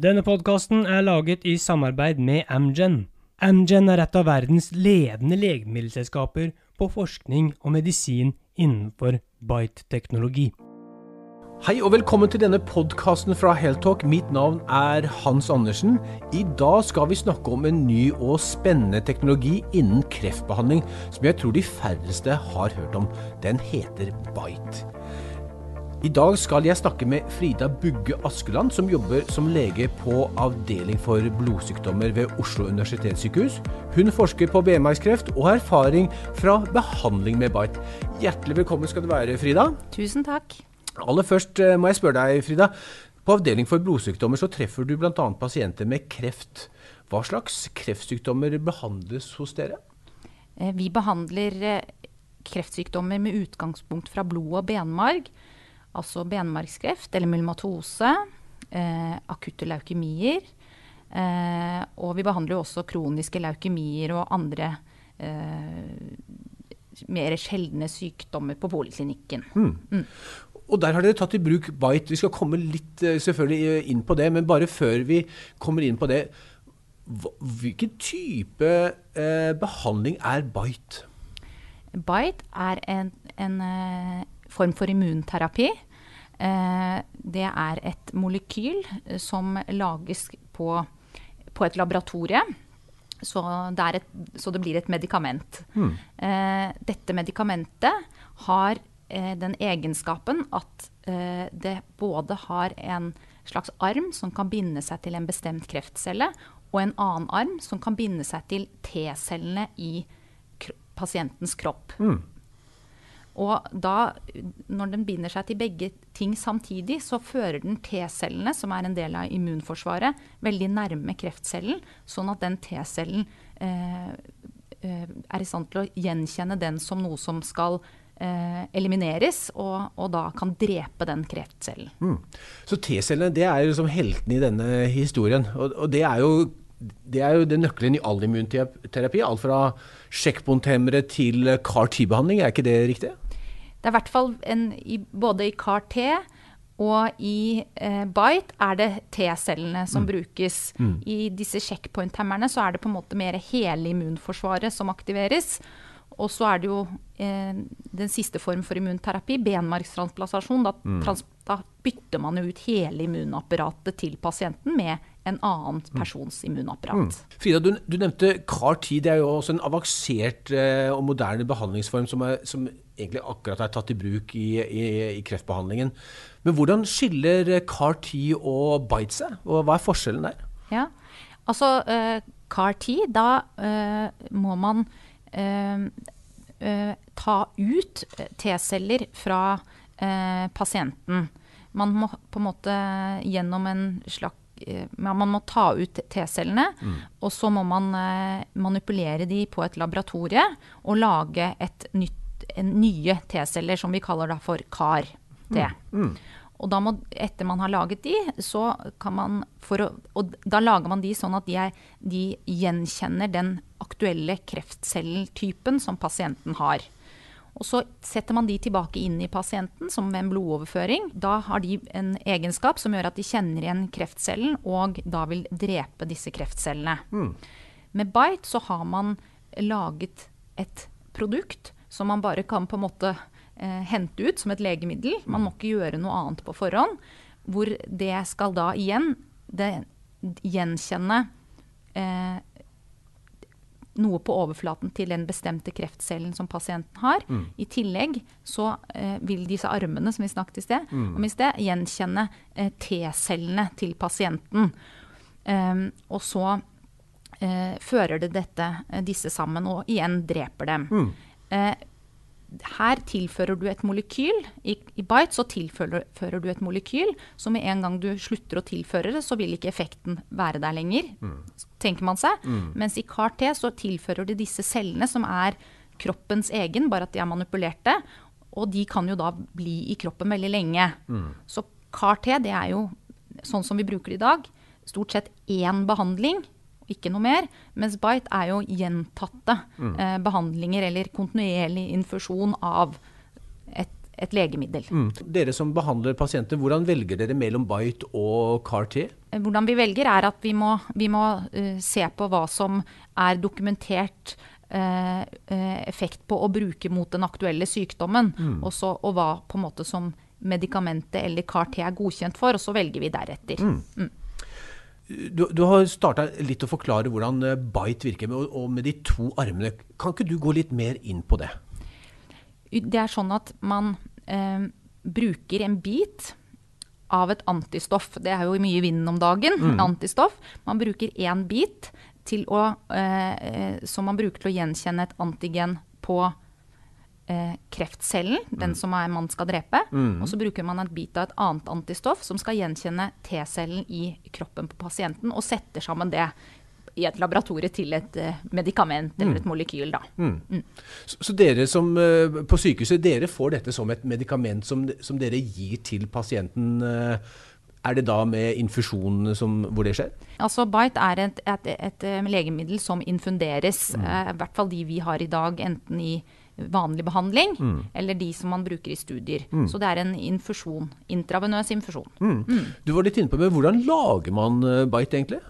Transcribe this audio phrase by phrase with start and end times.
[0.00, 3.08] Denne podkasten er laget i samarbeid med Amgen.
[3.44, 10.46] Amgen er et av verdens ledende legemiddelselskaper på forskning og medisin innenfor bite-teknologi.
[11.66, 14.00] Hei og velkommen til denne podkasten fra Heltalk.
[14.08, 16.00] Mitt navn er Hans Andersen.
[16.32, 20.80] I dag skal vi snakke om en ny og spennende teknologi innen kreftbehandling
[21.10, 23.12] som jeg tror de færreste har hørt om.
[23.44, 24.88] Den heter Bite.
[26.02, 30.96] I dag skal jeg snakke med Frida Bugge Askeland, som jobber som lege på avdeling
[30.98, 33.60] for blodsykdommer ved Oslo universitetssykehus.
[33.94, 36.08] Hun forsker på benmargskreft og har erfaring
[36.40, 37.78] fra behandling med Bite.
[38.18, 39.68] Hjertelig velkommen skal du være, Frida.
[39.94, 40.56] Tusen takk.
[41.06, 42.72] Aller først eh, må jeg spørre deg, Frida.
[43.22, 45.28] På avdeling for blodsykdommer så treffer du bl.a.
[45.38, 46.66] pasienter med kreft.
[47.14, 49.78] Hva slags kreftsykdommer behandles hos dere?
[50.58, 52.10] Eh, vi behandler eh,
[52.42, 55.30] kreftsykdommer med utgangspunkt fra blod og benmarg.
[55.98, 58.12] Altså benmargskreft eller myelomatose,
[58.70, 60.46] eh, akutte leukemier.
[61.12, 64.70] Eh, og vi behandler jo også kroniske leukemier og andre
[65.20, 65.90] eh,
[67.12, 69.44] mer sjeldne sykdommer på poliklinikken.
[69.52, 69.74] Mm.
[69.92, 70.06] Mm.
[70.72, 72.08] Og der har dere tatt i bruk Bite.
[72.08, 75.20] Vi skal komme litt selvfølgelig inn på det, men bare før vi
[75.60, 76.26] kommer inn på det.
[77.04, 78.68] Hvilken type
[79.18, 81.08] eh, behandling er Bite?
[81.92, 85.68] Bite er en, en eh, form for immunterapi.
[86.42, 88.82] Uh, det er et molekyl
[89.22, 90.26] som lages
[90.56, 90.74] på,
[91.54, 92.42] på et laboratorie.
[93.22, 93.42] Så
[93.78, 95.60] det, et, så det, blir et medikament.
[95.78, 95.92] Mm.
[96.82, 98.08] Dette medikamentet
[98.48, 98.80] har
[99.38, 103.12] den egenskapen at det både har en
[103.44, 106.32] slags arm som kan binde seg til en bestemt kreftcelle,
[106.72, 110.02] og en annen arm som kan binde seg til T-cellene i
[110.98, 111.94] pasientens kropp.
[111.98, 112.20] Mm.
[113.40, 114.12] Og da,
[114.68, 118.96] når den binder seg til begge ting samtidig, så fører den T-cellene, som er en
[118.96, 123.24] del av immunforsvaret, veldig nærme kreftcellen, sånn at den T-cellen
[123.56, 124.12] eh,
[124.82, 127.80] eh, er i stand til å gjenkjenne den som noe som skal
[128.20, 131.92] eh, elimineres, og, og, da kan drepe den kreftcellen.
[132.04, 132.18] Mm.
[132.68, 135.48] Så T-cellene det er som heltene i denne historien.
[135.56, 136.34] Og, og det er jo
[136.82, 139.20] det er jo det nøkkelen i all immunterapi.
[139.22, 139.58] Alt fra
[140.10, 143.12] sjekkbåndhemmere til CAR-T-behandling, er ikke det riktig?
[143.82, 145.98] Det er i hvert fall en, i, både i CAR-T
[146.82, 150.08] og i eh, BITE er det T-cellene som mm.
[150.08, 150.58] brukes.
[150.80, 150.94] Mm.
[151.06, 155.58] I disse checkpoint-hemmerne så er det på en måte mer hele immunforsvaret som aktiveres.
[156.20, 156.80] Og så er det jo
[157.20, 157.52] eh,
[158.00, 160.66] den siste form for immunterapi, benmargstransplantasjon.
[160.66, 160.98] Da, mm.
[161.04, 165.96] trans, da, bytter man ut hele immunapparatet til pasienten med en annen mm.
[165.96, 167.14] persons immunapparat.
[167.14, 167.38] Mm.
[167.42, 169.02] Frida, du, du nevnte CAR-10.
[169.04, 172.68] Det er jo også en avansert eh, og moderne behandlingsform som, er, som,
[173.02, 174.86] egentlig akkurat er tatt i bruk i, i,
[175.18, 175.92] i kreftbehandlingen.
[176.46, 180.42] Men hvordan skiller CAR-10 og BITE seg, og hva er forskjellen der?
[180.72, 180.88] Ja,
[181.50, 182.18] altså uh,
[182.52, 183.28] CAR-10, da
[183.60, 185.86] uh, må man uh,
[186.62, 188.04] eh, ta ut
[188.36, 189.58] T-celler fra
[189.96, 191.28] eh, pasienten.
[191.72, 192.76] Man må på en måte
[193.24, 194.38] gjennom en slags
[194.94, 196.98] man må ta ut T-cellene, mm.
[197.18, 200.44] og så må man eh, manipulere de på et laboratorie
[200.84, 202.20] og lage et nytt,
[202.56, 205.56] nye T-celler, som vi kaller da for CAR-T.
[205.56, 206.04] Mm.
[206.04, 206.14] Mm.
[206.62, 208.70] Og da må, etter man har laget de, så
[209.02, 213.56] kan man å, Og da lager man de sånn at de, er, de gjenkjenner den
[213.82, 216.84] aktuelle kreftcelletypen som pasienten har.
[217.58, 221.10] Og så setter man de tilbake inn i pasienten som ved en blodoverføring.
[221.12, 225.44] Da har de en egenskap som gjør at de kjenner igjen kreftcellen og da vil
[225.50, 226.96] drepe disse kreftcellene.
[227.12, 227.34] Mm.
[227.98, 229.16] Med Bite så har man
[229.60, 233.12] laget et produkt som man bare kan på en måte
[233.56, 235.18] eh, hente ut som et legemiddel.
[235.28, 236.96] Man må ikke gjøre noe annet på forhånd.
[237.42, 239.12] Hvor det skal da igjen
[239.50, 239.82] det,
[240.46, 241.18] gjenkjenne
[241.98, 242.38] eh,
[244.00, 247.24] noe på overflaten til den bestemte kreftcellen som pasienten har.
[247.28, 247.44] Mm.
[247.56, 251.10] I tillegg så eh, vil disse armene som vi snakket i sted, mm.
[251.16, 254.72] om i sted gjenkjenne eh, T-cellene til pasienten.
[255.42, 256.46] Um, og så
[257.42, 260.88] eh, fører det dette, eh, disse sammen og igjen dreper dem.
[260.90, 261.12] Mm.
[261.52, 261.88] Eh,
[262.76, 264.42] her tilfører du et molekyl.
[264.68, 268.64] I, i Bite så tilfører du et molekyl, så med en gang du slutter å
[268.66, 271.38] tilføre det, så vil ikke effekten være der lenger, mm.
[271.82, 272.44] tenker man seg.
[272.44, 272.72] Mm.
[272.82, 275.56] Mens i CAR-T så tilfører du disse cellene, som er
[276.02, 277.96] kroppens egen, bare at de er manipulerte.
[278.52, 280.90] Og de kan jo da bli i kroppen veldig lenge.
[281.08, 281.30] Mm.
[281.48, 281.64] Så
[281.94, 282.88] CAR-T, det er jo
[283.48, 284.44] sånn som vi bruker det i dag,
[284.88, 286.42] stort sett én behandling
[286.90, 287.48] ikke noe mer.
[287.78, 289.94] Mens bite er jo gjentatte mm.
[289.94, 292.96] eh, behandlinger eller kontinuerlig infusjon av
[293.72, 293.92] et
[294.22, 294.86] et legemiddel.
[294.90, 295.10] Mm.
[295.34, 299.06] Dere som behandler pasienter, hvordan velger dere mellom Bite og CAR-T?
[299.32, 302.82] Hvordan vi velger, er at vi må, vi må uh, se på hva som
[303.18, 304.36] er dokumentert
[304.72, 305.24] uh,
[305.88, 308.58] effekt på å bruke mot den aktuelle sykdommen, mm.
[308.68, 310.12] også, og hva på en måte som
[310.42, 313.62] medikamentet eller CAR-T er godkjent for, og så velger vi deretter.
[313.62, 314.10] Mm.
[315.12, 317.42] Du, du, har starta litt å forklare hvordan
[317.74, 319.74] Bite virker, med, og med de to armene.
[320.00, 321.50] Kan ikke du gå litt mer inn på det?
[322.72, 323.94] Det er sånn at man
[324.24, 324.70] eh,
[325.04, 326.32] bruker en bit
[327.12, 328.08] av et antistoff.
[328.16, 329.58] Det er jo mye i vinden om dagen.
[329.60, 329.80] Mm.
[329.84, 330.38] Antistoff.
[330.64, 331.92] Man bruker én bit
[332.48, 332.62] å,
[332.94, 336.22] eh, som man bruker til å gjenkjenne et antigen på
[337.26, 338.58] eh, kreftcellen, mm.
[338.60, 339.82] den som er, man skal drepe.
[339.92, 340.22] Mm.
[340.22, 344.08] Og så bruker man et bit av et annet antistoff som skal gjenkjenne T-cellen i
[344.34, 346.26] kroppen på pasienten, og setter sammen det
[346.98, 349.48] i et laboratorie til et eh, medikament eller et mm.
[349.48, 349.94] molekyl.
[350.16, 350.34] Mm.
[350.48, 350.64] Mm.
[351.06, 355.20] Så, så, dere som eh, på sykehuset, dere får dette som et medikament som, som
[355.20, 356.82] dere gir til pasienten.
[356.82, 357.16] Uh,
[357.82, 360.12] er det da med infusjon som, hvor det skjer?
[360.44, 363.88] Altså Bite er et, et, et, et legemiddel som infunderes.
[363.96, 364.04] Mm.
[364.06, 366.12] I hvert fall de vi har i dag, enten i
[366.70, 367.78] vanlig behandling, mm.
[367.94, 369.46] eller de som man bruker i studier.
[369.50, 369.66] Mm.
[369.70, 370.90] Så det er en infusjon.
[371.12, 372.10] Intravenøs infusjon.
[372.20, 372.44] Mm.
[372.46, 372.68] Mm.
[372.84, 374.60] Du var litt inne på men hvordan lager man
[374.92, 375.40] Bite egentlig?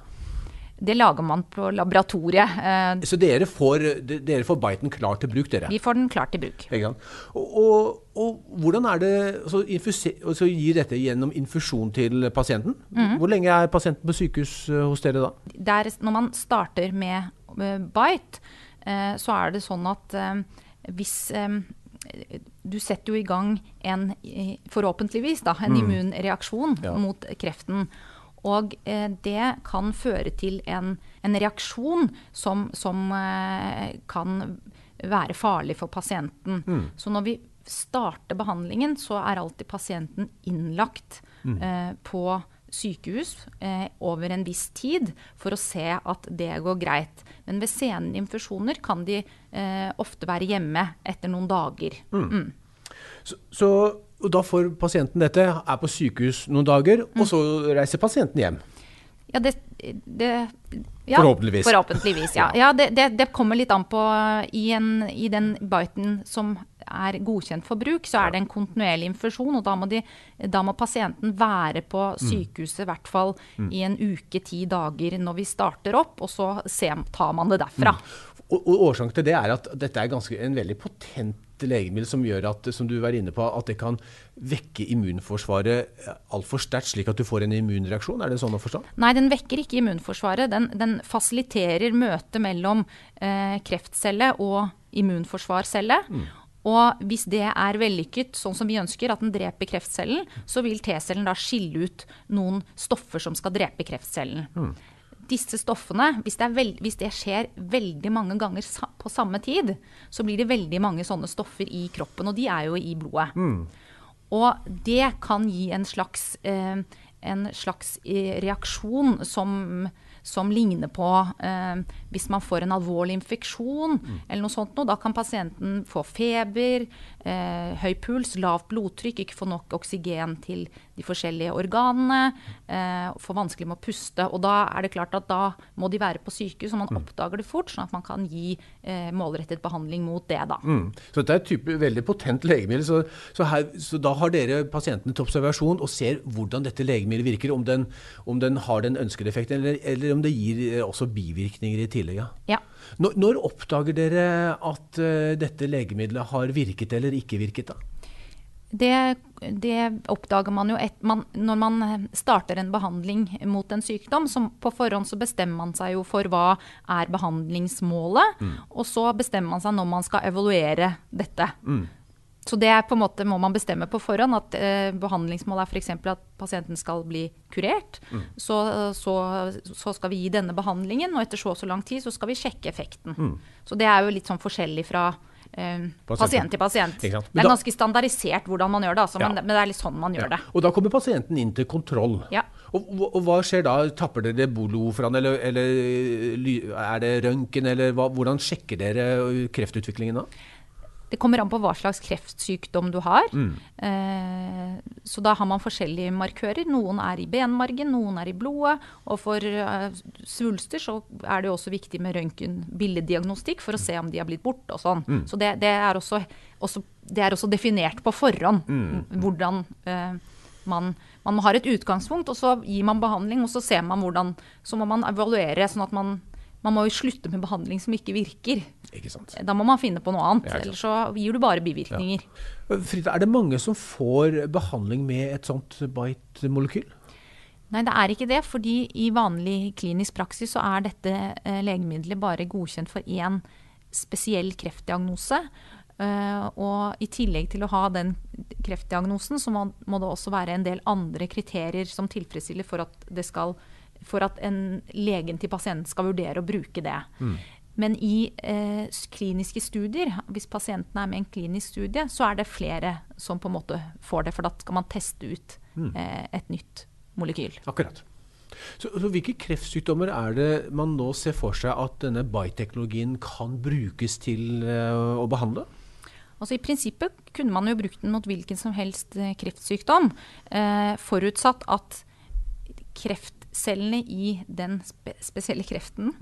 [0.83, 2.57] Det lager man på laboratoriet.
[2.59, 5.69] Eh, Så dere får, dere får biten klar til bruk, dere?
[5.71, 6.65] Vi får den klar til bruk.
[7.39, 9.13] Og, og, og hvordan er det
[9.53, 12.75] så, så gir dette gjennom infusjon til pasienten?
[12.91, 13.15] Mm.
[13.21, 15.31] Hvor lenge er pasienten på sykehus eh, hos dere da?
[15.71, 17.31] Der, når man starter med
[17.95, 18.43] bite,
[18.83, 20.19] eh, så er det sånn at
[20.89, 21.33] hvis
[22.63, 23.57] du setter jo i gang
[23.87, 24.09] en,
[24.71, 25.81] forhåpentligvis, da, en mm.
[25.83, 26.97] immunreaksjon ja.
[26.99, 27.87] mot kreften.
[28.49, 34.59] Og eh, det kan føre til en, en reaksjon som, som eh, kan
[35.03, 36.63] være farlig for pasienten.
[36.67, 36.85] Mm.
[36.99, 37.37] Så når vi
[37.67, 41.59] starter behandlingen, så er alltid pasienten innlagt mm.
[41.63, 42.25] eh, på
[42.73, 47.25] sykehus eh, over en viss tid for å se at det går greit.
[47.47, 52.01] Men ved sene infusjoner kan de eh, ofte være hjemme etter noen dager.
[52.15, 52.27] Mm.
[52.29, 52.51] mm.
[53.23, 53.69] Så, så
[54.23, 57.23] og da får pasienten dette, er på sykehus noen dager, mm.
[57.23, 57.41] og så
[57.75, 58.61] reiser pasienten hjem.
[59.33, 59.55] Ja, det,
[60.05, 60.31] det
[61.07, 61.65] ja, forhåpentligvis.
[61.67, 62.37] forhåpentligvis.
[62.37, 64.03] Ja, ja det, det, det, kommer litt an på
[64.53, 66.55] i, en, i, den biten som
[66.93, 69.59] er godkjent for bruk, så er det en kontinuerlig infusjon.
[69.59, 70.03] Og da må, de,
[70.47, 72.25] da må pasienten være på mm.
[72.25, 73.71] sykehuset i hvert fall mm.
[73.73, 77.63] i en uke, ti dager når vi starter opp, og så ser, tar man det
[77.63, 77.97] derfra.
[77.97, 78.43] Mm.
[78.53, 82.25] Og, og, Årsaken til det er at dette er ganske, en veldig potent legemiddel som
[82.27, 83.99] gjør at som du var inne på, at det kan
[84.51, 88.23] vekke immunforsvaret altfor sterkt, slik at du får en immunreaksjon?
[88.25, 88.83] Er det sånn å forstå?
[89.03, 90.51] Nei, den vekker ikke immunforsvaret.
[90.53, 92.85] Den, den fasiliterer møtet mellom
[93.23, 96.03] eh, kreftcelle og immunforsvarcelle.
[96.11, 96.27] Mm.
[96.69, 100.79] Og hvis det er vellykket, sånn som vi ønsker, at den dreper kreftcellen, så vil
[100.85, 104.47] T-cellen da skille ut noen stoffer som skal drepe kreftcellen.
[104.55, 104.75] Mm
[105.33, 109.75] disse stoffene, hvis det, veld, hvis det, skjer veldig mange ganger sa, på samme tid,
[110.13, 113.33] så blir det veldig mange sånne stoffer i kroppen, og de er jo i blodet.
[113.37, 113.63] Mm.
[114.33, 116.83] Og det kan gi en slags, eh,
[117.33, 119.89] en slags eh, reaksjon som
[120.23, 121.09] som ligner på
[121.43, 121.83] eh,
[122.15, 124.19] hvis man får en alvorlig infeksjon mm.
[124.29, 124.75] eller noe sånt.
[124.77, 126.87] Noe, da kan pasienten få feber,
[127.29, 130.67] eh, høy puls, lavt blodtrykk, ikke få nok oksygen til
[130.97, 132.35] de forskjellige organene,
[132.69, 134.27] eh, få vanskelig med å puste.
[134.29, 137.01] Og da er det klart at da må de være på sykehus, og man mm.
[137.01, 140.41] oppdager det fort, sånn at man kan gi eh, målrettet behandling mot det.
[140.51, 140.59] da.
[140.63, 140.91] Mm.
[141.11, 142.85] Så dette er et type veldig potent legemiddel.
[142.87, 143.03] Så,
[143.33, 147.55] så, her, så, da har dere pasientene til observasjon og ser hvordan dette legemiddelet virker,
[147.55, 147.89] om den,
[148.27, 151.91] om den har den ønskede effekten, eller, eller, om det gir eh, også bivirkninger i
[151.93, 152.21] tillegg.
[152.21, 152.29] Ja.
[152.57, 152.61] ja.
[153.03, 157.73] Når, når, oppdager dere at uh, dette legemiddelet har virket eller ikke virket?
[157.73, 157.93] da?
[158.73, 159.17] Det,
[159.61, 164.25] det, oppdager man jo et, man, når man starter en behandling mot en sykdom.
[164.29, 166.55] Så På forhånd så bestemmer man seg jo for hva
[166.89, 168.41] er behandlingsmålet.
[168.41, 168.55] Mm.
[168.73, 171.51] Og så bestemmer man seg når man skal evaluere dette.
[171.69, 171.85] Mm.
[172.43, 174.35] Så det er på en måte må man bestemme på forhånd.
[174.39, 175.91] At eh, behandlingsmålet er f.eks.
[176.11, 178.01] at pasienten skal bli kurert.
[178.11, 178.25] Mm.
[178.37, 178.59] Så,
[178.99, 179.17] så,
[179.71, 182.33] så, skal vi gi denne behandlingen, og etter så og så lang tid så skal
[182.33, 183.15] vi sjekke effekten.
[183.15, 183.37] Mm.
[183.69, 185.11] Så det er jo litt sånn forskjellig fra
[185.53, 186.99] eh, pasient til pasient.
[186.99, 189.29] Det er ganske standardisert hvordan man gjør det, altså, ja.
[189.29, 190.37] men, men, det er litt sånn man gjør ja.
[190.37, 190.41] det.
[190.53, 192.19] Og da kommer pasienten inn til kontroll.
[192.35, 192.45] Ja.
[192.73, 193.77] Og, og, hva skjer da?
[193.97, 199.07] Tapper dere bolo fra han, eller, eller, er det røntgen, eller hva, hvordan sjekker dere
[199.53, 200.27] kreftutviklingen da?
[201.13, 203.27] Det kommer an på hva slags kreftsykdom du har.
[203.37, 203.51] Mm.
[203.85, 206.65] Eh, så da har man forskjellige markører.
[206.73, 208.79] Noen er i benmargen, noen er i blodet.
[209.05, 209.91] Og for eh,
[210.25, 214.45] svulster så er det også viktig med røntgen-billeddiagnostikk for å se om de har blitt
[214.45, 215.05] borte og sånn.
[215.05, 215.23] Mm.
[215.29, 216.23] Så det, det, er også,
[216.65, 219.21] også, det, er også, definert på forhånd Mm.
[219.21, 220.17] hvordan eh,
[220.65, 220.93] man,
[221.27, 224.79] man har et utgangspunkt, og så gir man behandling, og så ser man hvordan Så
[224.79, 226.21] må man evaluere, sånn at man
[226.63, 228.63] man må jo slutte med behandling som ikke virker.
[228.95, 229.35] Ikke sant.
[229.35, 232.23] Da må man finne på noe annet, Ja, ellers så gir du bare bivirkninger.
[232.87, 236.87] Frida, er det mange som får behandling med et sånt bite-molekyl?
[237.73, 242.21] Nei, det er ikke det, fordi i vanlig klinisk praksis så er dette eh, legemiddelet
[242.21, 243.41] bare godkjent for én
[243.93, 245.41] spesiell kreftdiagnose.
[246.03, 248.15] Eh, og i tillegg til å ha den
[248.65, 253.09] kreftdiagnosen, så må, må det også være en del andre kriterier som tilfredsstiller for at,
[253.09, 253.57] det skal,
[254.07, 257.01] for at en legen til pasienten skal vurdere å bruke det.
[257.81, 262.43] Men i eh, kliniske studier, hvis pasienten er med i en klinisk studie, så er
[262.43, 265.59] det flere som på en måte får det, for da skal man teste ut
[265.97, 267.57] eh, et nytt molekyl.
[267.71, 268.03] Akkurat.
[268.77, 273.57] Så, så Hvilke kreftsykdommer er det man nå ser for seg at denne bite-teknologien kan
[273.65, 275.65] brukes til eh, å behandle?
[276.43, 280.11] Altså I prinsippet kunne man jo brukt den mot hvilken som helst eh, kreftsykdom,
[280.51, 282.03] eh, forutsatt at
[283.53, 286.13] kreftcellene i den spe spesielle kreften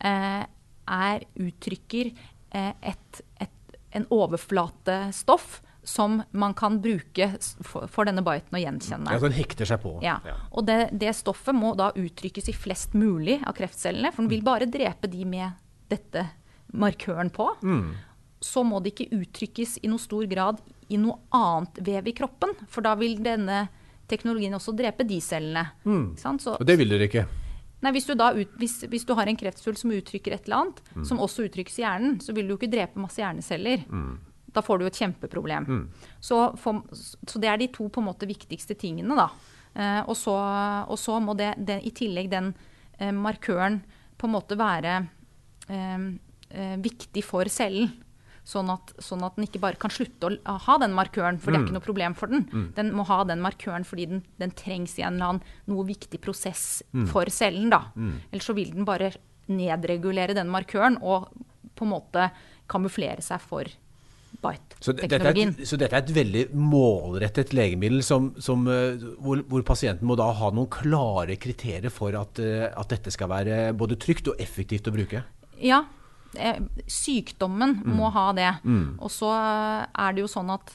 [0.00, 0.44] eh,
[0.86, 2.10] er, uttrykker
[2.50, 9.12] eh, et, et, en overflatestoff som man kan bruke for, for denne biten å gjenkjenne.
[9.12, 9.98] Ja, Den hekter seg på.
[10.04, 10.18] Ja.
[10.52, 14.44] Og det, det stoffet må da uttrykkes i flest mulig av kreftcellene, for den vil
[14.44, 15.56] bare drepe de med
[15.88, 16.26] dette
[16.72, 17.48] markøren på.
[18.44, 20.60] Så må det ikke uttrykkes i noe stor grad
[20.92, 23.64] i noe annet vev i kroppen, for da vil denne
[24.10, 25.68] teknologien også drepe de cellene.
[26.20, 26.42] Sant?
[26.44, 27.26] Så, Og det vil dere ikke?
[27.80, 30.82] nei, hvis, du ut, hvis, hvis du har en kreftsvulst som uttrykker et eller annet,
[31.08, 33.86] som også uttrykkes i hjernen, så vil du jo ikke drepe masse hjerneceller.
[34.50, 35.68] Da får du jo et kjempeproblem.
[36.20, 39.30] Så, for, så det er de to på en måte viktigste tingene, da.
[39.70, 40.34] Eh, og, så,
[40.90, 42.50] og så må det, det, i tillegg den
[42.98, 43.78] eh, markøren
[44.18, 44.96] på en måte være
[45.70, 46.08] eh,
[46.50, 47.92] eh, viktig for cellen.
[48.50, 51.60] Sånn at, sånn at den ikke bare kan slutte å ha den markøren, for det
[51.60, 52.48] er ikke noe problem for den.
[52.74, 56.18] Den må ha den markøren fordi den, den trengs i en eller annen noe viktig
[56.24, 56.64] prosess
[57.12, 57.68] for cellen.
[57.70, 57.84] da.
[58.32, 59.12] Ellers så vil den bare
[59.50, 61.30] nedregulere den markøren og
[61.78, 62.26] på en måte
[62.70, 63.70] kamuflere seg for
[64.80, 69.42] Så, dette er et, så dette er et veldig målrettet legemiddel som, som, eh, hvor,
[69.50, 73.58] hvor pasienten må da ha noen klare kriterier for at, eh, at dette skal være
[73.76, 75.24] både trygt og effektivt å bruke?
[75.60, 75.82] Ja.
[76.36, 78.52] Eh, Sykdommen må ha det.
[79.00, 80.74] Og så er det jo sånn at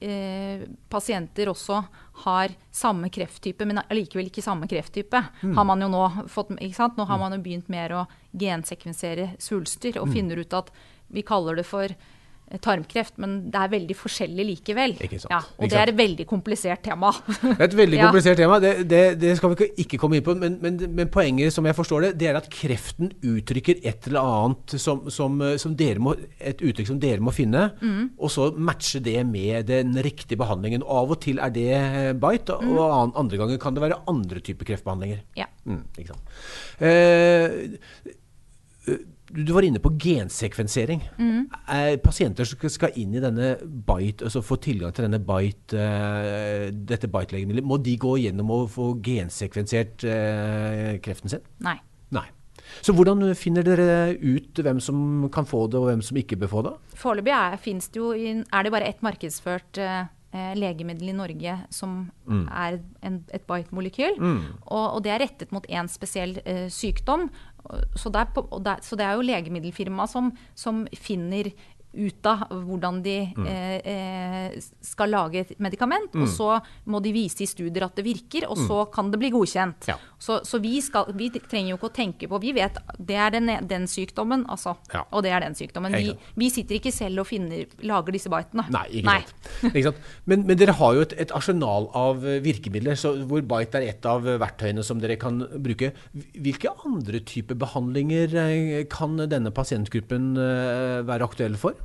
[0.00, 1.82] eh, pasienter også
[2.24, 5.22] har samme krefttype, men allikevel ikke samme krefttype.
[5.56, 6.96] Har man jo nå fått, ikke sant?
[6.98, 10.70] Nå har man jo begynt mer å gensekvensere svulster og finner ut at
[11.14, 11.88] vi kaller det for
[12.62, 14.94] tarmkreft, men det er veldig forskjellig likevel.
[15.30, 17.10] Ja, og det er et veldig komplisert tema.
[17.42, 18.06] Det er et veldig Ja.
[18.08, 20.34] komplisert tema, det, det, det skal vi ikke, ikke komme inn på.
[20.38, 24.20] Men, men, men poenget som jeg forstår det, det er at kreften uttrykker et eller
[24.20, 28.10] annet som, som, eh, som dere må, et uttrykk som dere må finne, Mm.
[28.18, 30.82] og så matche det med den riktige behandlingen.
[30.82, 32.76] Og Av og til er det eh, bite, Mm.
[32.78, 35.20] og an- andre ganger kan det være andre typer kreftbehandlinger.
[35.36, 35.44] Ja.
[35.66, 36.20] Mm, ikke sant.
[36.80, 37.50] Eh,
[39.34, 41.02] du var inne på gensekvensering.
[41.18, 41.40] Mm.
[41.74, 46.68] Er pasienter som skal inn i denne bite, altså få tilgang til denne bite, eh,
[46.70, 51.44] dette bite-legemiddelet, må de gå gjennom og få gensekvensert eh, kreften sin?
[51.66, 51.76] Nei.
[52.14, 52.26] Nei.
[52.84, 56.52] Så hvordan finner dere ut hvem som kan få det, og hvem som ikke bør
[56.52, 56.74] få det?
[56.98, 59.82] Foreløpig er, det er det bare ett markedsført
[60.58, 64.16] legemiddel i Norge som er en, et bite-molekyl.
[64.18, 67.28] Og, og det er rettet mot én spesiell eh, sykdom.
[67.96, 71.48] Så det, er på, og det, er- så det er jo legemiddelfirmaet som, som finner
[71.94, 73.44] ut av hvordan de mm.
[73.46, 76.14] eh, skal lage et medikament.
[76.18, 76.48] Og så
[76.90, 79.86] må de vise i studier at det virker, og så kan det bli godkjent.
[79.88, 79.94] Ja.
[80.24, 83.34] Så, så vi, skal, vi trenger jo ikke å tenke på Vi vet det er
[83.34, 84.76] den, den sykdommen, altså.
[84.94, 85.02] Ja.
[85.12, 85.92] Og det er den sykdommen.
[85.92, 88.64] Vi, vi sitter ikke selv og finner, lager disse bitene.
[88.72, 89.50] Nei, ikke sant.
[89.70, 90.00] Ikke sant?
[90.30, 93.90] Men, men dere har jo et, et arsenal av eh, virkemidler, så, hvor bite er
[93.92, 95.92] et av eh, verktøyene som dere kan bruke.
[96.14, 100.32] Hvilke andre typer behandlinger eh, kan denne pasientgruppen
[101.04, 101.76] være aktuelle for?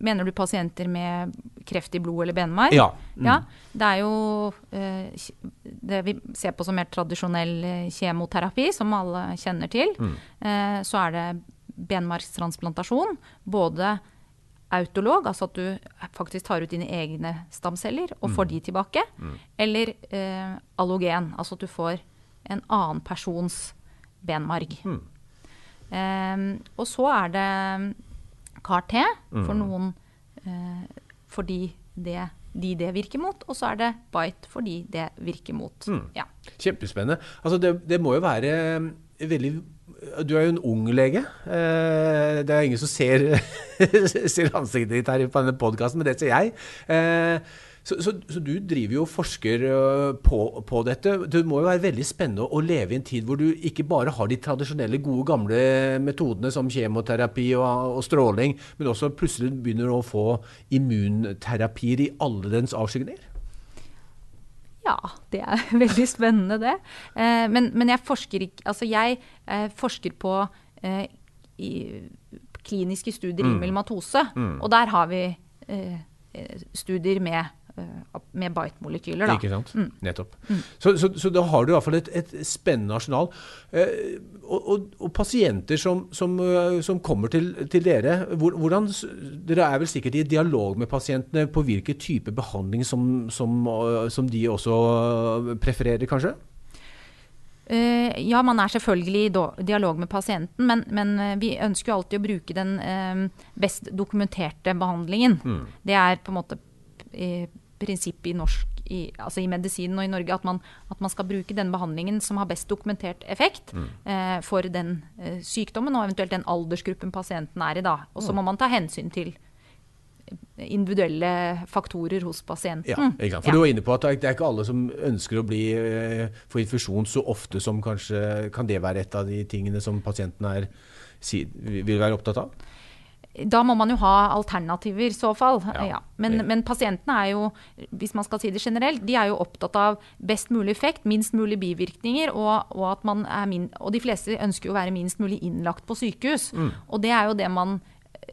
[0.00, 1.32] Mener du pasienter med
[1.64, 2.74] kreft i blod eller benmarg?
[2.76, 2.90] Ja.
[3.16, 3.24] Mm.
[3.26, 3.36] Ja,
[3.72, 5.10] Det er jo eh,
[5.64, 9.94] det vi ser på som mer tradisjonell eh, kjemoterapi, som alle kjenner til.
[9.98, 10.14] Mm.
[10.40, 11.26] Eh, så er det
[11.80, 13.16] benmargstransplantasjon.
[13.44, 13.98] Både
[14.70, 15.78] autolog, altså at du
[16.14, 18.36] faktisk tar ut dine egne stamceller og Mm.
[18.36, 19.02] får de tilbake.
[19.58, 21.98] Eller eh, allogen, altså at du får
[22.50, 23.72] en annen persons
[24.22, 24.76] benmarg.
[24.84, 25.00] Mm.
[25.90, 27.94] Eh, og så er det
[28.66, 28.96] CAR-T
[29.46, 29.92] for noen
[30.44, 30.84] eh,
[31.30, 31.60] fordi
[31.94, 35.90] det, de det virker mot, og så er det bite fordi det virker mot.
[36.16, 36.26] Ja.
[36.58, 37.20] Kjempespennende.
[37.44, 38.90] Altså det, det må jo være eh,
[39.30, 39.52] veldig
[40.24, 41.24] Du er jo en ung lege.
[41.46, 43.36] Eh, det er ingen som ser,
[44.34, 46.54] ser ansiktet ditt her på denne podkasten, men det ser jeg.
[46.88, 51.14] Eh, så, så, så, du driver jo og forsker eh, på, på, dette.
[51.32, 54.12] Det må jo være veldig spennende å leve i en tid hvor du ikke bare
[54.14, 55.62] har de tradisjonelle, gode, gamle
[56.04, 60.26] metodene som kjemoterapi og, og stråling, men også plutselig begynner å få
[60.76, 63.30] immunterapier i alle dens avskygninger?
[64.86, 64.96] Ja,
[65.32, 66.76] det er veldig spennende, det.
[67.14, 70.34] Eh, men, men, jeg forsker ikke Altså, jeg eh, forsker på
[70.82, 71.06] eh,
[71.58, 71.72] i,
[72.64, 73.56] kliniske studier mm.
[73.56, 74.60] i melmatose, mm.
[74.60, 75.22] og der har vi
[76.76, 77.48] studier med
[78.32, 79.30] med bite-molekyler.
[79.34, 79.72] Ikke sant.
[79.74, 79.88] Mm.
[80.04, 80.36] Nettopp.
[80.48, 80.60] Mm.
[80.78, 83.30] Så, så, så, da har du i hvert fall et, et spennende arsenal.
[83.72, 88.90] Eh, og, og, og, pasienter som, som, eh, som kommer til, til dere, hvordan,
[89.48, 93.66] dere er vel sikkert i dialog med pasientene på hvilken type behandling som, som,
[94.10, 94.78] som de også
[95.62, 96.34] prefererer, kanskje?
[97.70, 102.24] Ja, man er selvfølgelig i dialog med pasienten, men, men vi ønsker jo alltid å
[102.24, 102.72] bruke den
[103.54, 105.36] best dokumenterte behandlingen.
[105.44, 105.60] Mm.
[105.86, 106.58] Det er på en måte
[107.80, 110.58] prinsipp i norsk i, altså i medisinen og i Norge at man,
[110.90, 113.86] at man, skal bruke den behandlingen som har best dokumentert effekt mm.
[114.04, 117.86] eh, for den eh, sykdommen og eventuelt den aldersgruppen pasienten er i.
[117.86, 117.96] da.
[118.14, 118.40] Og så mm.
[118.40, 119.32] må man ta hensyn til
[120.60, 121.30] individuelle
[121.66, 122.90] faktorer hos pasienten.
[122.90, 123.18] Ja, sant?
[123.18, 123.50] For.
[123.50, 126.62] Du var inne på at det er ikke alle som ønsker å bli, eh, få
[126.62, 130.68] infusjon så ofte som kanskje Kan det være et av de tingene som pasienten er,
[131.30, 132.69] vil være opptatt av?
[133.30, 135.60] Da må man jo ha alternativer i så fall.
[135.76, 135.84] Ja.
[135.86, 136.00] Ja.
[136.20, 137.44] Men, men, pasientene er jo,
[137.94, 141.36] hvis man skal si det generelt, de er jo opptatt av best mulig effekt, minst
[141.38, 143.06] mulig bivirkninger, og, og,
[143.48, 146.50] min, og de fleste ønsker jo å være minst mulig innlagt på sykehus.
[146.52, 146.74] Mm.
[146.90, 147.80] Og det er jo det man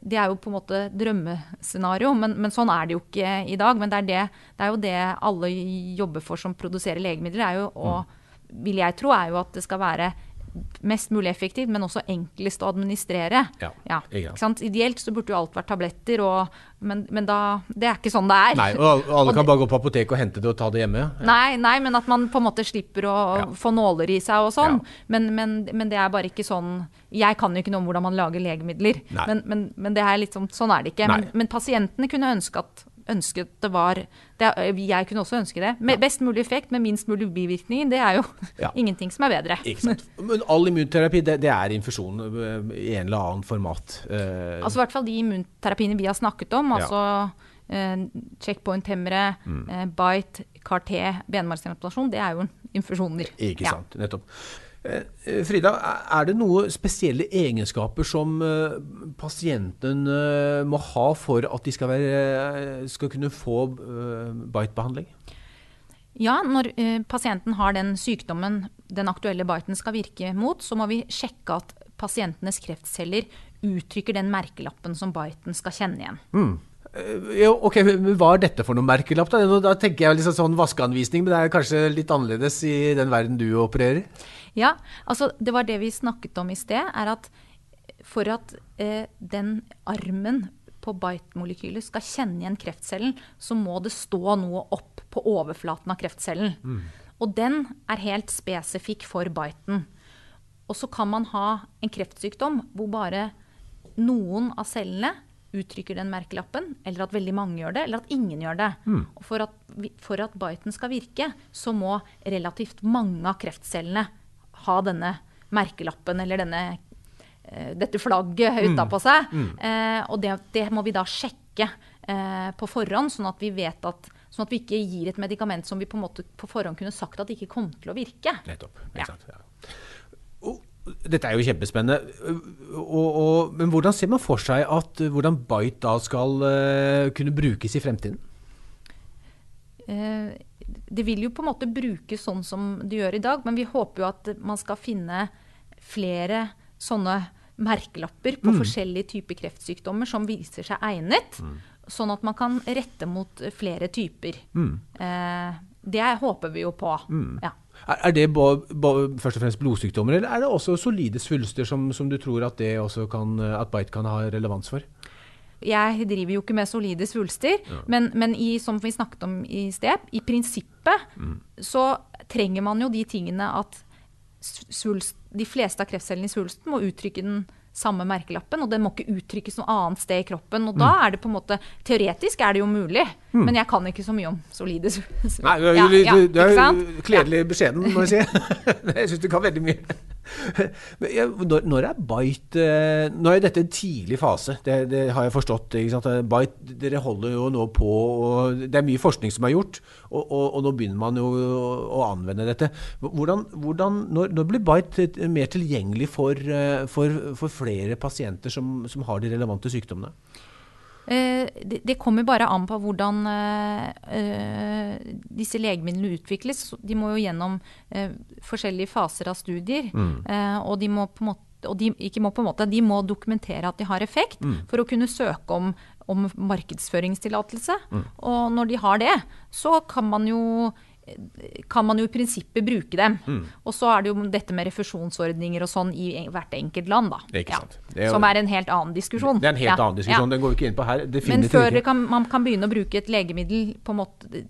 [0.01, 3.57] det er jo på en måte drømmescenario, men, men, sånn er det jo ikke i
[3.59, 3.79] dag.
[3.79, 4.21] Men det er, det,
[4.57, 4.95] det er, jo det
[5.29, 5.51] alle
[5.97, 7.43] jobber for som produserer legemidler.
[7.45, 8.57] er jo, og mm.
[8.67, 10.11] vil jeg tro, er jo at det skal være
[10.81, 13.43] mest mulig effektivt, men også enklest å administrere.
[13.61, 14.01] Ja, ja,
[14.65, 18.29] Ideelt så burde jo alt vært tabletter, og, men, men da, det er ikke sånn
[18.29, 18.59] det er.
[18.59, 21.03] Nei, og Alle kan bare gå på apoteket og hente det og ta det hjemme?
[21.03, 21.27] Ja.
[21.29, 23.17] Nei, nei, men at man på en måte slipper å
[23.57, 24.81] få nåler i seg og sånn.
[25.13, 26.81] Men, men, men, det er bare ikke sånn
[27.15, 30.49] Jeg kan jo ikke noe om hvordan man lager legemidler, men, det er litt sånn,
[30.53, 31.09] sånn er det ikke.
[31.33, 33.99] Men, pasientene kunne ønske at ønsket det var
[34.39, 35.75] det, Jeg kunne også ønske det.
[35.79, 37.89] Med best mulig effekt med minst mulig bivirkninger.
[37.89, 38.23] Det er jo
[38.63, 38.69] ja.
[38.75, 39.57] ingenting som er bedre.
[40.19, 44.01] Men all immunterapi, det, det er infusjon eh, i en eller annen format?
[44.09, 46.71] Uh, altså i hvert fall de immunterapiene vi har snakket om.
[46.75, 46.83] Ja.
[46.83, 47.01] altså
[47.73, 48.05] uh,
[48.43, 49.95] checkpoint-hemmere, mm.
[49.97, 52.13] bite, CAR-T, benmargstransplantasjon.
[52.13, 53.35] Det er jo infusjoner.
[53.37, 53.97] Ikke sant.
[53.99, 54.27] Nettopp.
[54.87, 55.73] Eh, Frida,
[56.15, 58.77] er det noen spesielle egenskaper som eh,
[59.19, 65.09] pasienten eh, må ha for at de skal, være, skal kunne få bite-behandling?
[66.17, 66.71] Ja, når
[67.11, 71.75] pasienten har den sykdommen den aktuelle biten skal virke mot, så må vi sjekke at
[72.01, 73.27] pasientenes kreftceller
[73.65, 76.19] uttrykker den merkelappen som biten skal kjenne igjen.
[76.33, 76.55] Mm.
[77.37, 77.79] Jo, ok,
[78.17, 79.29] Hva er dette for noe merkelapp?
[79.31, 83.11] Da, da tenker jeg liksom sånn vaskeanvisning, men det er kanskje litt annerledes i den
[83.13, 84.05] verden du opererer?
[84.57, 86.81] Ja, altså det var det vi snakket om i sted.
[86.81, 87.29] er at
[88.07, 90.47] For at eh, den armen
[90.81, 95.99] på bite-molekylet skal kjenne igjen kreftcellen, så må det stå noe opp på overflaten av
[95.99, 96.55] kreftcellen.
[96.63, 96.81] Mm.
[97.19, 99.83] Og den er helt spesifikk for biten.
[100.67, 101.47] Og så kan man ha
[101.83, 103.31] en kreftsykdom hvor bare
[103.97, 105.15] noen av cellene
[105.61, 108.71] uttrykker den merkelappen, eller at veldig mange gjør det, eller at ingen gjør det.
[108.87, 109.03] Mm.
[109.25, 109.55] For, at,
[110.03, 114.05] for at biten skal virke, så må relativt mange av kreftcellene
[114.67, 115.13] ha denne
[115.55, 116.61] merkelappen eller denne,
[117.47, 118.73] uh, dette flagget mm.
[118.73, 119.31] utapå seg.
[119.31, 119.49] Mm.
[119.61, 123.89] Uh, og det, det, må vi da sjekke uh, på forhånd, sånn at vi vet
[123.89, 127.21] at Sånn at vi ikke gir et medikament som vi på, på forhånd kunne sagt
[127.23, 128.33] at ikke kom til å virke.
[128.45, 128.81] Nettopp.
[128.99, 129.07] Ja.
[129.31, 129.37] Ja.
[131.03, 132.17] Dette er jo kjempespennende.
[132.77, 137.35] Og, og, men hvordan ser man for seg at hvordan Bite da skal uh, kunne
[137.35, 138.19] brukes i fremtiden?
[139.87, 140.35] Uh,
[140.67, 143.67] det vil jo på en måte brukes sånn som det gjør i dag, men vi
[143.67, 145.27] håper jo at man skal finne
[145.83, 146.47] flere
[146.81, 147.17] sånne
[147.57, 148.57] merkelapper på mm.
[148.59, 151.39] forskjellige typer kreftsykdommer som viser seg egnet.
[151.41, 151.55] Mm.
[151.87, 154.37] Sånn at man kan rette mot flere typer.
[154.53, 154.73] Mm.
[154.99, 156.91] Uh, det håper vi jo på.
[157.09, 157.39] Mm.
[157.43, 157.53] Ja.
[157.87, 162.17] Er, det først og fremst blodsykdommer, eller er det også solide svulster som, som du
[162.17, 162.59] tror at,
[163.11, 164.83] kan, at bite kan ha relevans for?
[165.63, 167.81] Jeg driver jo ikke med solide svulster, ja.
[167.89, 171.37] men, men i, som vi snakket om i sted, i prinsippet mm.
[171.65, 171.95] så
[172.29, 173.79] trenger man jo de tingene at
[174.43, 177.45] svulst, de fleste av kreftcellene i svulsten må uttrykke den
[177.77, 180.65] samme merkelappen, og den må ikke uttrykkes noe annet sted i kroppen.
[180.69, 183.03] Og da er det på en måte Teoretisk er det jo mulig,
[183.35, 184.91] men jeg kan ikke så mye om solide
[185.47, 188.43] Nei, du er, Ja, jo ja, jo kledelig beskjeden, må jeg si.
[188.95, 189.97] jeg syns du kan veldig mye.
[190.99, 195.05] Men, ja, når, når er Bite eh, Nå er dette en tidlig fase, det, det
[195.15, 195.77] har jeg forstått.
[195.91, 196.09] Sant?
[196.29, 197.91] Bite, dere holder jo nå på
[198.65, 201.69] Det er mye forskning som er gjort, og, og, og nå begynner man jo å,
[201.99, 202.71] å anvende dette.
[203.03, 208.81] Hvordan, hvordan, når, når blir Bite mer tilgjengelig for, eh, for, for flere pasienter som,
[208.91, 210.11] som har de relevante sykdommene?
[211.07, 213.89] Eh, det, det kommer bare an på hvordan eh,
[214.19, 214.93] eh,
[215.39, 216.73] disse legemidlene utvikles.
[216.83, 218.11] De må jo gjennom eh,
[218.43, 219.87] forskjellige faser av studier.
[220.27, 222.79] Eh, og de må på en måte og de, ikke må på en måte, de
[222.85, 224.37] må dokumentere at de har effekt
[224.69, 225.71] for å kunne søke om,
[226.05, 227.73] om markedsføringstillatelse.
[228.21, 229.15] Og når de har det,
[229.49, 230.39] så kan man jo
[231.69, 233.17] kan man jo i prinsippet bruke dem.
[233.65, 237.19] Og så er det jo dette med refusjonsordninger og sånn i hvert enkelt land, da.
[237.33, 237.61] Ikke Ja.
[237.95, 239.39] Er jo- Som er en helt annen diskusjon.
[239.39, 240.35] Det er en helt Ja, annen diskusjon, ja.
[240.35, 241.05] den går vi ikke inn på her.
[241.27, 244.43] Men før kan, man kan begynne å bruke et legemiddel, på en måte,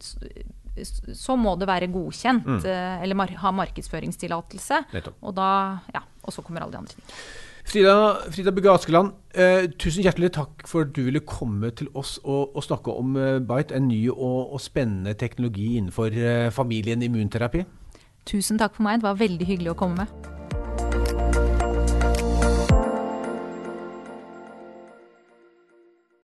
[1.13, 2.65] så må det være godkjent, mm.
[3.04, 4.86] eller mar ha markedsføringstillatelse.
[5.22, 7.13] Og da, ja, og så kommer alle de andre tingene.
[7.68, 12.14] Frida, Frida Bugge Askeland, eh, tusen hjertelig takk for at du ville komme til oss
[12.24, 17.04] og, og snakke om eh, Bite, en ny og, og spennende teknologi innenfor eh, familien
[17.04, 17.66] immunterapi.
[18.24, 20.47] Tusen takk for meg, det var veldig hyggelig å komme med.